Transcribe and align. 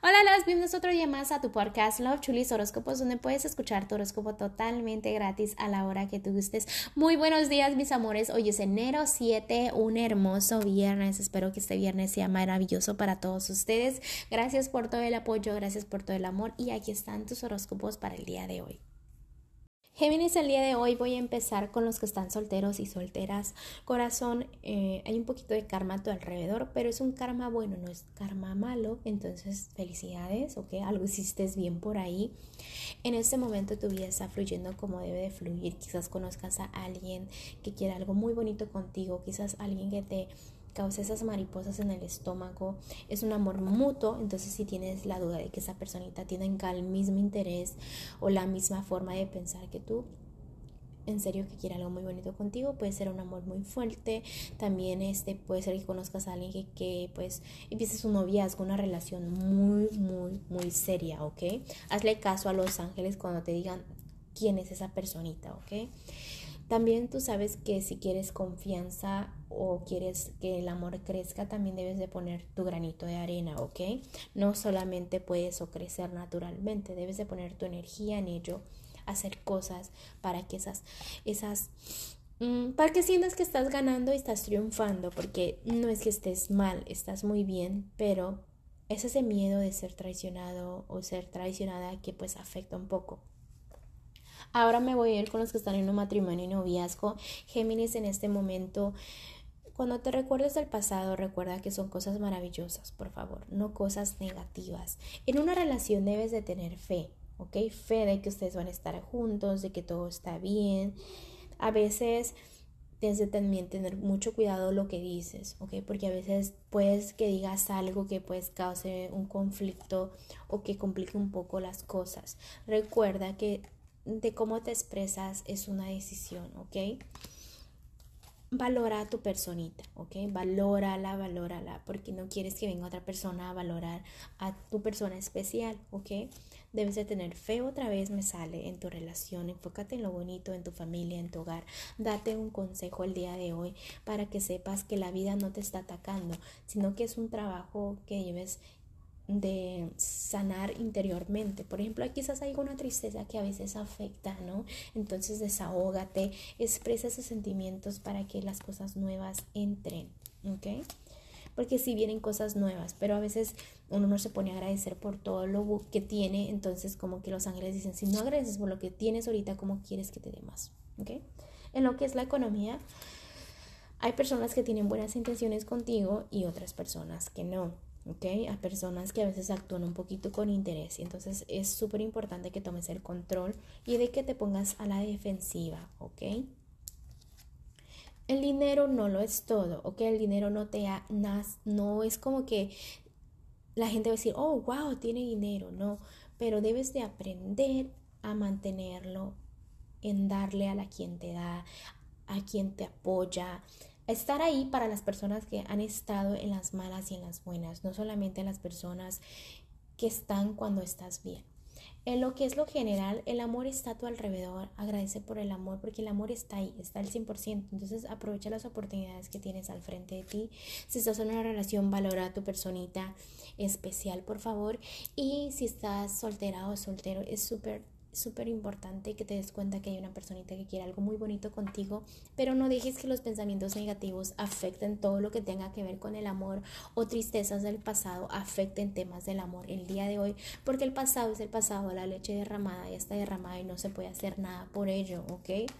Hola, 0.00 0.22
las 0.22 0.46
bienvenidos 0.46 0.74
otro 0.74 0.92
día 0.92 1.08
más 1.08 1.32
a 1.32 1.40
tu 1.40 1.50
podcast 1.50 1.98
Love 1.98 2.20
Chulis 2.20 2.52
Horóscopos, 2.52 3.00
donde 3.00 3.16
puedes 3.16 3.44
escuchar 3.44 3.88
tu 3.88 3.96
horóscopo 3.96 4.36
totalmente 4.36 5.12
gratis 5.12 5.56
a 5.58 5.66
la 5.66 5.84
hora 5.86 6.06
que 6.06 6.20
tú 6.20 6.30
gustes. 6.30 6.68
Muy 6.94 7.16
buenos 7.16 7.48
días, 7.48 7.74
mis 7.74 7.90
amores. 7.90 8.30
Hoy 8.30 8.48
es 8.48 8.60
enero 8.60 9.08
7, 9.08 9.72
un 9.74 9.96
hermoso 9.96 10.60
viernes. 10.60 11.18
Espero 11.18 11.52
que 11.52 11.58
este 11.58 11.76
viernes 11.76 12.12
sea 12.12 12.28
maravilloso 12.28 12.96
para 12.96 13.18
todos 13.18 13.50
ustedes. 13.50 14.00
Gracias 14.30 14.68
por 14.68 14.88
todo 14.88 15.00
el 15.00 15.14
apoyo, 15.14 15.52
gracias 15.56 15.84
por 15.84 16.04
todo 16.04 16.16
el 16.16 16.26
amor 16.26 16.54
y 16.56 16.70
aquí 16.70 16.92
están 16.92 17.26
tus 17.26 17.42
horóscopos 17.42 17.98
para 17.98 18.14
el 18.14 18.24
día 18.24 18.46
de 18.46 18.62
hoy. 18.62 18.78
Géminis, 19.98 20.36
el 20.36 20.46
día 20.46 20.62
de 20.62 20.76
hoy 20.76 20.94
voy 20.94 21.16
a 21.16 21.18
empezar 21.18 21.72
con 21.72 21.84
los 21.84 21.98
que 21.98 22.06
están 22.06 22.30
solteros 22.30 22.78
y 22.78 22.86
solteras. 22.86 23.56
Corazón, 23.84 24.46
eh, 24.62 25.02
hay 25.04 25.18
un 25.18 25.24
poquito 25.24 25.54
de 25.54 25.66
karma 25.66 25.94
a 25.94 26.02
tu 26.04 26.10
alrededor, 26.10 26.70
pero 26.72 26.88
es 26.88 27.00
un 27.00 27.10
karma 27.10 27.48
bueno, 27.48 27.76
no 27.78 27.90
es 27.90 28.04
karma 28.14 28.54
malo. 28.54 29.00
Entonces, 29.04 29.70
felicidades, 29.74 30.56
¿ok? 30.56 30.74
Algo 30.84 31.04
hiciste 31.04 31.50
bien 31.56 31.80
por 31.80 31.98
ahí. 31.98 32.30
En 33.02 33.14
este 33.14 33.38
momento 33.38 33.76
tu 33.76 33.88
vida 33.88 34.06
está 34.06 34.28
fluyendo 34.28 34.76
como 34.76 35.00
debe 35.00 35.18
de 35.18 35.30
fluir. 35.32 35.74
Quizás 35.74 36.08
conozcas 36.08 36.60
a 36.60 36.66
alguien 36.66 37.26
que 37.64 37.74
quiera 37.74 37.96
algo 37.96 38.14
muy 38.14 38.34
bonito 38.34 38.70
contigo, 38.70 39.24
quizás 39.24 39.56
alguien 39.58 39.90
que 39.90 40.02
te 40.02 40.28
causa 40.78 41.02
esas 41.02 41.24
mariposas 41.24 41.80
en 41.80 41.90
el 41.90 42.04
estómago, 42.04 42.76
es 43.08 43.24
un 43.24 43.32
amor 43.32 43.60
mutuo, 43.60 44.16
entonces 44.20 44.52
si 44.52 44.64
tienes 44.64 45.06
la 45.06 45.18
duda 45.18 45.38
de 45.38 45.48
que 45.48 45.58
esa 45.58 45.74
personita 45.74 46.24
tiene 46.24 46.46
el 46.46 46.82
mismo 46.84 47.18
interés 47.18 47.74
o 48.20 48.30
la 48.30 48.46
misma 48.46 48.84
forma 48.84 49.12
de 49.14 49.26
pensar 49.26 49.68
que 49.70 49.80
tú, 49.80 50.04
en 51.06 51.18
serio 51.18 51.48
que 51.48 51.56
quiere 51.56 51.74
algo 51.74 51.90
muy 51.90 52.04
bonito 52.04 52.32
contigo, 52.32 52.74
puede 52.74 52.92
ser 52.92 53.08
un 53.08 53.18
amor 53.18 53.44
muy 53.44 53.64
fuerte, 53.64 54.22
también 54.56 55.02
este 55.02 55.34
puede 55.34 55.62
ser 55.62 55.76
que 55.76 55.84
conozcas 55.84 56.28
a 56.28 56.34
alguien 56.34 56.52
que, 56.52 56.66
que 56.76 57.10
pues 57.12 57.42
empieces 57.70 58.04
un 58.04 58.12
noviazgo, 58.12 58.62
una 58.62 58.76
relación 58.76 59.32
muy, 59.32 59.88
muy, 59.98 60.40
muy 60.48 60.70
seria, 60.70 61.24
¿ok? 61.24 61.42
Hazle 61.88 62.20
caso 62.20 62.48
a 62.48 62.52
los 62.52 62.78
ángeles 62.78 63.16
cuando 63.16 63.42
te 63.42 63.50
digan 63.50 63.82
quién 64.38 64.58
es 64.58 64.70
esa 64.70 64.88
personita, 64.88 65.52
¿ok? 65.54 65.88
También 66.68 67.08
tú 67.08 67.20
sabes 67.20 67.56
que 67.56 67.80
si 67.80 67.96
quieres 67.96 68.30
confianza 68.30 69.32
o 69.48 69.84
quieres 69.86 70.32
que 70.38 70.58
el 70.58 70.68
amor 70.68 71.00
crezca, 71.00 71.48
también 71.48 71.76
debes 71.76 71.98
de 71.98 72.08
poner 72.08 72.44
tu 72.54 72.62
granito 72.62 73.06
de 73.06 73.16
arena, 73.16 73.56
¿ok? 73.56 73.80
No 74.34 74.54
solamente 74.54 75.18
puedes 75.18 75.62
o 75.62 75.70
crecer 75.70 76.12
naturalmente, 76.12 76.94
debes 76.94 77.16
de 77.16 77.24
poner 77.24 77.54
tu 77.54 77.64
energía 77.64 78.18
en 78.18 78.28
ello, 78.28 78.60
hacer 79.06 79.42
cosas 79.44 79.90
para 80.20 80.46
que 80.46 80.56
esas, 80.56 80.82
esas, 81.24 81.70
mm, 82.38 82.72
para 82.72 82.92
que 82.92 83.02
sientas 83.02 83.34
que 83.34 83.42
estás 83.42 83.70
ganando 83.70 84.12
y 84.12 84.16
estás 84.16 84.42
triunfando, 84.42 85.10
porque 85.10 85.60
no 85.64 85.88
es 85.88 86.00
que 86.00 86.10
estés 86.10 86.50
mal, 86.50 86.84
estás 86.86 87.24
muy 87.24 87.44
bien, 87.44 87.90
pero 87.96 88.44
es 88.90 89.06
ese 89.06 89.22
miedo 89.22 89.58
de 89.58 89.72
ser 89.72 89.94
traicionado 89.94 90.84
o 90.88 91.00
ser 91.00 91.24
traicionada 91.26 91.98
que 92.02 92.12
pues 92.12 92.36
afecta 92.36 92.76
un 92.76 92.88
poco. 92.88 93.20
Ahora 94.52 94.80
me 94.80 94.94
voy 94.94 95.12
a 95.12 95.20
ir 95.20 95.30
con 95.30 95.40
los 95.40 95.52
que 95.52 95.58
están 95.58 95.74
en 95.74 95.88
un 95.88 95.96
matrimonio 95.96 96.44
y 96.44 96.48
noviazgo. 96.48 97.16
Géminis 97.46 97.94
en 97.94 98.04
este 98.04 98.28
momento. 98.28 98.94
Cuando 99.76 100.00
te 100.00 100.10
recuerdes 100.10 100.54
del 100.54 100.66
pasado, 100.66 101.14
recuerda 101.14 101.62
que 101.62 101.70
son 101.70 101.88
cosas 101.88 102.18
maravillosas, 102.18 102.90
por 102.90 103.10
favor, 103.10 103.46
no 103.48 103.74
cosas 103.74 104.16
negativas. 104.18 104.98
En 105.26 105.38
una 105.38 105.54
relación 105.54 106.04
debes 106.04 106.32
de 106.32 106.42
tener 106.42 106.76
fe, 106.76 107.10
¿ok? 107.36 107.70
Fe 107.70 108.04
de 108.04 108.20
que 108.20 108.28
ustedes 108.28 108.56
van 108.56 108.66
a 108.66 108.70
estar 108.70 109.00
juntos, 109.00 109.62
de 109.62 109.70
que 109.70 109.84
todo 109.84 110.08
está 110.08 110.38
bien. 110.38 110.94
A 111.58 111.70
veces 111.70 112.34
tienes 112.98 113.18
de 113.18 113.28
también 113.28 113.68
tener 113.68 113.96
mucho 113.96 114.32
cuidado 114.32 114.72
lo 114.72 114.88
que 114.88 115.00
dices, 115.00 115.54
¿ok? 115.60 115.74
Porque 115.86 116.08
a 116.08 116.10
veces 116.10 116.54
puedes 116.70 117.12
que 117.12 117.28
digas 117.28 117.70
algo 117.70 118.08
que 118.08 118.20
pues 118.20 118.50
cause 118.50 119.10
un 119.12 119.26
conflicto 119.26 120.12
o 120.48 120.62
que 120.62 120.76
complique 120.76 121.16
un 121.16 121.30
poco 121.30 121.60
las 121.60 121.84
cosas. 121.84 122.36
Recuerda 122.66 123.36
que 123.36 123.62
de 124.08 124.32
cómo 124.32 124.62
te 124.62 124.70
expresas 124.70 125.44
es 125.46 125.68
una 125.68 125.86
decisión, 125.86 126.50
¿ok? 126.56 126.98
Valora 128.50 129.00
a 129.00 129.06
tu 129.06 129.20
personita, 129.20 129.84
¿ok? 129.94 130.16
Valórala, 130.30 131.16
valórala, 131.16 131.82
porque 131.84 132.12
no 132.12 132.26
quieres 132.28 132.54
que 132.54 132.66
venga 132.66 132.86
otra 132.86 133.04
persona 133.04 133.50
a 133.50 133.52
valorar 133.52 134.02
a 134.38 134.56
tu 134.70 134.80
persona 134.80 135.18
especial, 135.18 135.76
¿ok? 135.90 136.30
Debes 136.72 136.94
de 136.94 137.04
tener 137.04 137.34
fe 137.34 137.60
otra 137.60 137.90
vez, 137.90 138.08
me 138.08 138.22
sale, 138.22 138.68
en 138.68 138.78
tu 138.78 138.88
relación, 138.88 139.50
enfócate 139.50 139.96
en 139.96 140.02
lo 140.02 140.10
bonito, 140.10 140.54
en 140.54 140.64
tu 140.64 140.70
familia, 140.70 141.18
en 141.18 141.30
tu 141.30 141.40
hogar. 141.40 141.64
Date 141.98 142.36
un 142.36 142.48
consejo 142.48 143.04
el 143.04 143.12
día 143.12 143.36
de 143.36 143.52
hoy 143.52 143.74
para 144.04 144.24
que 144.24 144.40
sepas 144.40 144.84
que 144.84 144.96
la 144.96 145.10
vida 145.10 145.36
no 145.36 145.52
te 145.52 145.60
está 145.60 145.80
atacando, 145.80 146.34
sino 146.66 146.94
que 146.94 147.04
es 147.04 147.18
un 147.18 147.28
trabajo 147.28 147.98
que 148.06 148.24
lleves 148.24 148.58
de 149.28 149.90
sanar 149.98 150.72
interiormente. 150.80 151.62
Por 151.62 151.80
ejemplo, 151.80 152.04
quizás 152.12 152.42
hay 152.42 152.54
una 152.56 152.76
tristeza 152.76 153.26
que 153.26 153.38
a 153.38 153.42
veces 153.42 153.76
afecta, 153.76 154.36
¿no? 154.40 154.64
Entonces 154.94 155.38
desahógate, 155.38 156.32
expresa 156.58 157.08
esos 157.08 157.26
sentimientos 157.26 158.00
para 158.00 158.26
que 158.26 158.42
las 158.42 158.58
cosas 158.60 158.96
nuevas 158.96 159.44
entren, 159.54 160.08
¿ok? 160.44 160.84
Porque 161.54 161.78
si 161.78 161.94
vienen 161.94 162.20
cosas 162.20 162.56
nuevas, 162.56 162.94
pero 162.98 163.16
a 163.16 163.20
veces 163.20 163.54
uno 163.90 164.06
no 164.06 164.18
se 164.18 164.30
pone 164.30 164.52
a 164.52 164.54
agradecer 164.54 164.96
por 164.96 165.18
todo 165.18 165.46
lo 165.46 165.82
que 165.92 166.00
tiene, 166.00 166.48
entonces 166.48 166.96
como 166.96 167.20
que 167.20 167.30
los 167.30 167.46
ángeles 167.46 167.74
dicen, 167.74 167.94
si 167.94 168.06
no 168.06 168.20
agradeces 168.20 168.58
por 168.58 168.68
lo 168.68 168.78
que 168.78 168.90
tienes 168.90 169.26
ahorita, 169.26 169.56
¿cómo 169.56 169.80
quieres 169.86 170.10
que 170.10 170.20
te 170.20 170.30
dé 170.30 170.40
más? 170.42 170.70
¿Ok? 170.98 171.10
En 171.74 171.84
lo 171.84 171.96
que 171.96 172.06
es 172.06 172.14
la 172.14 172.22
economía, 172.22 172.78
hay 173.98 174.12
personas 174.12 174.54
que 174.54 174.62
tienen 174.62 174.88
buenas 174.88 175.16
intenciones 175.16 175.64
contigo 175.64 176.24
y 176.30 176.44
otras 176.44 176.72
personas 176.72 177.28
que 177.28 177.44
no. 177.44 177.72
¿Ok? 178.08 178.50
A 178.50 178.56
personas 178.56 179.12
que 179.12 179.22
a 179.22 179.26
veces 179.26 179.50
actúan 179.50 179.84
un 179.84 179.94
poquito 179.94 180.32
con 180.32 180.50
interés. 180.50 180.98
Entonces 180.98 181.44
es 181.48 181.68
súper 181.68 182.00
importante 182.00 182.50
que 182.50 182.60
tomes 182.60 182.88
el 182.88 183.02
control 183.02 183.54
y 183.84 183.96
de 183.96 184.10
que 184.10 184.22
te 184.22 184.34
pongas 184.34 184.76
a 184.78 184.86
la 184.86 185.00
defensiva, 185.00 185.88
¿ok? 185.98 186.22
El 188.26 188.42
dinero 188.42 188.88
no 188.88 189.08
lo 189.08 189.20
es 189.20 189.42
todo, 189.42 189.80
¿ok? 189.84 190.02
El 190.02 190.18
dinero 190.18 190.50
no 190.50 190.66
te 190.66 190.86
ha, 190.86 191.06
no 191.64 192.02
es 192.02 192.18
como 192.18 192.44
que 192.44 192.70
la 193.74 193.88
gente 193.88 194.10
va 194.10 194.14
a 194.14 194.16
decir, 194.16 194.34
oh, 194.36 194.60
wow, 194.60 194.96
tiene 194.96 195.20
dinero, 195.20 195.70
no, 195.70 195.98
pero 196.36 196.60
debes 196.60 196.92
de 196.92 197.02
aprender 197.02 197.90
a 198.22 198.34
mantenerlo, 198.34 199.34
en 200.02 200.28
darle 200.28 200.68
a 200.68 200.74
la 200.74 200.88
quien 200.88 201.18
te 201.18 201.32
da, 201.32 201.64
a 202.26 202.44
quien 202.44 202.72
te 202.72 202.84
apoya, 202.84 203.62
estar 204.08 204.42
ahí 204.42 204.64
para 204.64 204.88
las 204.88 205.02
personas 205.02 205.44
que 205.46 205.64
han 205.68 205.80
estado 205.80 206.34
en 206.34 206.50
las 206.50 206.74
malas 206.74 207.12
y 207.12 207.14
en 207.14 207.20
las 207.20 207.44
buenas, 207.44 207.84
no 207.84 207.92
solamente 207.92 208.40
en 208.40 208.46
las 208.46 208.58
personas 208.58 209.20
que 209.96 210.06
están 210.06 210.54
cuando 210.54 210.82
estás 210.82 211.22
bien. 211.22 211.44
En 212.04 212.22
lo 212.22 212.34
que 212.34 212.46
es 212.46 212.56
lo 212.56 212.66
general, 212.66 213.22
el 213.26 213.38
amor 213.38 213.66
está 213.66 213.90
a 213.90 213.98
tu 213.98 214.06
alrededor, 214.06 214.70
agradece 214.78 215.20
por 215.20 215.38
el 215.38 215.50
amor 215.50 215.78
porque 215.80 216.00
el 216.00 216.08
amor 216.08 216.30
está 216.30 216.56
ahí, 216.56 216.74
está 216.78 217.00
al 217.00 217.10
100%, 217.10 217.66
entonces 217.70 218.06
aprovecha 218.06 218.48
las 218.48 218.64
oportunidades 218.64 219.28
que 219.28 219.38
tienes 219.38 219.68
al 219.68 219.82
frente 219.82 220.14
de 220.14 220.24
ti. 220.24 220.50
Si 220.86 221.00
estás 221.00 221.18
en 221.18 221.28
una 221.28 221.42
relación, 221.42 221.90
valora 221.90 222.26
a 222.26 222.32
tu 222.32 222.42
personita 222.42 223.14
especial, 223.58 224.22
por 224.22 224.38
favor, 224.38 224.78
y 225.16 225.50
si 225.52 225.66
estás 225.66 226.18
soltera 226.18 226.68
o 226.68 226.78
soltero, 226.78 227.20
es 227.20 227.42
súper 227.42 227.82
súper 228.18 228.48
importante 228.48 229.14
que 229.14 229.24
te 229.24 229.34
des 229.34 229.52
cuenta 229.52 229.80
que 229.80 229.90
hay 229.90 229.98
una 229.98 230.12
personita 230.12 230.56
que 230.56 230.66
quiere 230.66 230.84
algo 230.84 231.00
muy 231.02 231.16
bonito 231.16 231.50
contigo, 231.52 232.02
pero 232.36 232.54
no 232.54 232.68
dejes 232.68 232.98
que 232.98 233.06
los 233.06 233.20
pensamientos 233.20 233.76
negativos 233.76 234.34
afecten 234.36 234.96
todo 234.96 235.20
lo 235.20 235.30
que 235.30 235.40
tenga 235.40 235.72
que 235.72 235.82
ver 235.82 235.98
con 235.98 236.14
el 236.14 236.26
amor 236.26 236.62
o 236.94 237.06
tristezas 237.06 237.62
del 237.62 237.76
pasado 237.76 238.28
afecten 238.30 238.92
temas 238.92 239.24
del 239.24 239.40
amor 239.40 239.70
el 239.70 239.86
día 239.86 240.06
de 240.06 240.18
hoy, 240.18 240.34
porque 240.64 240.84
el 240.84 240.92
pasado 240.92 241.32
es 241.32 241.40
el 241.40 241.48
pasado, 241.48 241.92
la 241.92 242.06
leche 242.06 242.34
derramada 242.34 242.88
ya 242.90 242.96
está 242.96 243.14
derramada 243.14 243.60
y 243.60 243.64
no 243.64 243.78
se 243.78 243.90
puede 243.90 244.08
hacer 244.08 244.38
nada 244.38 244.68
por 244.72 244.88
ello, 244.88 245.24
¿ok? 245.30 245.70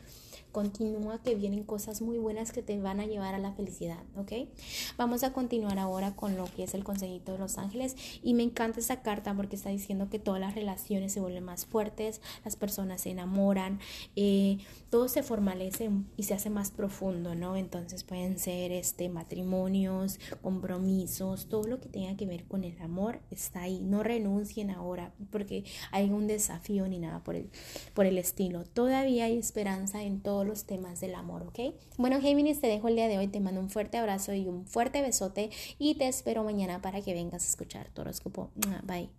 Continúa 0.53 1.23
que 1.23 1.35
vienen 1.35 1.65
cosas 1.65 2.01
muy 2.01 2.19
buenas 2.19 2.53
que 2.53 2.63
te 2.63 2.81
van 2.81 3.01
a 3.01 3.07
llevar 3.07 3.35
a 3.35 3.39
la 3.39 3.53
felicidad, 3.53 4.03
¿ok? 4.17 4.49
Vamos 4.97 5.23
a 5.23 5.33
continuar 5.33 5.79
ahora 5.79 6.17
con 6.17 6.37
lo 6.37 6.47
que 6.47 6.65
es 6.65 6.75
el 6.75 6.85
consejito 6.85 7.33
de 7.33 7.39
los 7.39 7.59
ángeles 7.59 7.97
y 8.23 8.35
me 8.35 8.43
encanta 8.43 8.81
esa 8.81 9.03
carta 9.03 9.35
porque 9.35 9.57
está 9.57 9.71
diciendo 9.71 10.09
que 10.11 10.19
todas 10.19 10.41
las 10.41 10.55
relaciones 10.55 11.13
se 11.13 11.21
vuelven 11.21 11.45
más 11.45 11.67
fuertes, 11.67 12.21
las 12.45 12.57
personas 12.57 13.03
se 13.03 13.11
enamoran, 13.11 13.79
eh, 14.17 14.59
todo 14.91 15.09
se 15.09 15.23
formalece 15.23 15.91
y 16.17 16.23
se 16.25 16.35
hace 16.35 16.51
más 16.51 16.71
profundo, 16.71 17.35
¿no? 17.35 17.57
Entonces 17.57 18.05
pueden 18.05 18.39
ser 18.39 18.73
este 18.73 19.09
matrimonios, 19.09 20.19
compromisos, 20.43 21.47
todo 21.49 21.65
lo 21.65 21.81
que 21.81 21.89
tenga 21.89 22.17
que 22.17 22.27
ver 22.27 22.45
con 22.45 22.65
el 22.65 22.81
amor 22.81 23.21
está 23.31 23.63
ahí. 23.63 23.81
No 23.83 24.03
renuncien 24.03 24.71
ahora 24.71 25.13
porque 25.31 25.65
hay 25.91 26.11
un 26.11 26.27
desafío 26.27 26.89
ni 26.89 26.99
nada 26.99 27.23
por 27.23 27.35
el, 27.35 27.51
por 27.95 28.07
el 28.07 28.19
estilo. 28.19 28.65
Todavía 28.65 29.25
hay 29.25 29.39
esperanza 29.39 30.03
en 30.03 30.21
todo 30.21 30.38
los 30.45 30.65
temas 30.65 31.01
del 31.01 31.15
amor, 31.15 31.43
¿ok? 31.43 31.75
Bueno, 31.97 32.21
Géminis, 32.21 32.61
te 32.61 32.67
dejo 32.67 32.89
el 32.89 32.97
día 32.97 33.09
de 33.09 33.19
hoy, 33.19 33.29
te 33.29 33.41
mando 33.41 33.61
un 33.61 33.71
fuerte 33.71 33.99
abrazo 33.99 34.35
y 34.35 34.47
un 34.47 34.67
fuerte 34.67 35.03
besote 35.03 35.51
y 35.79 35.95
te 35.97 36.09
espero 36.09 36.45
mañana 36.45 36.81
para 36.81 37.01
que 37.01 37.15
vengas 37.15 37.45
a 37.45 37.49
escuchar 37.49 37.91
tu 37.91 38.03
horóscopo. 38.03 38.51
Bye. 38.85 39.11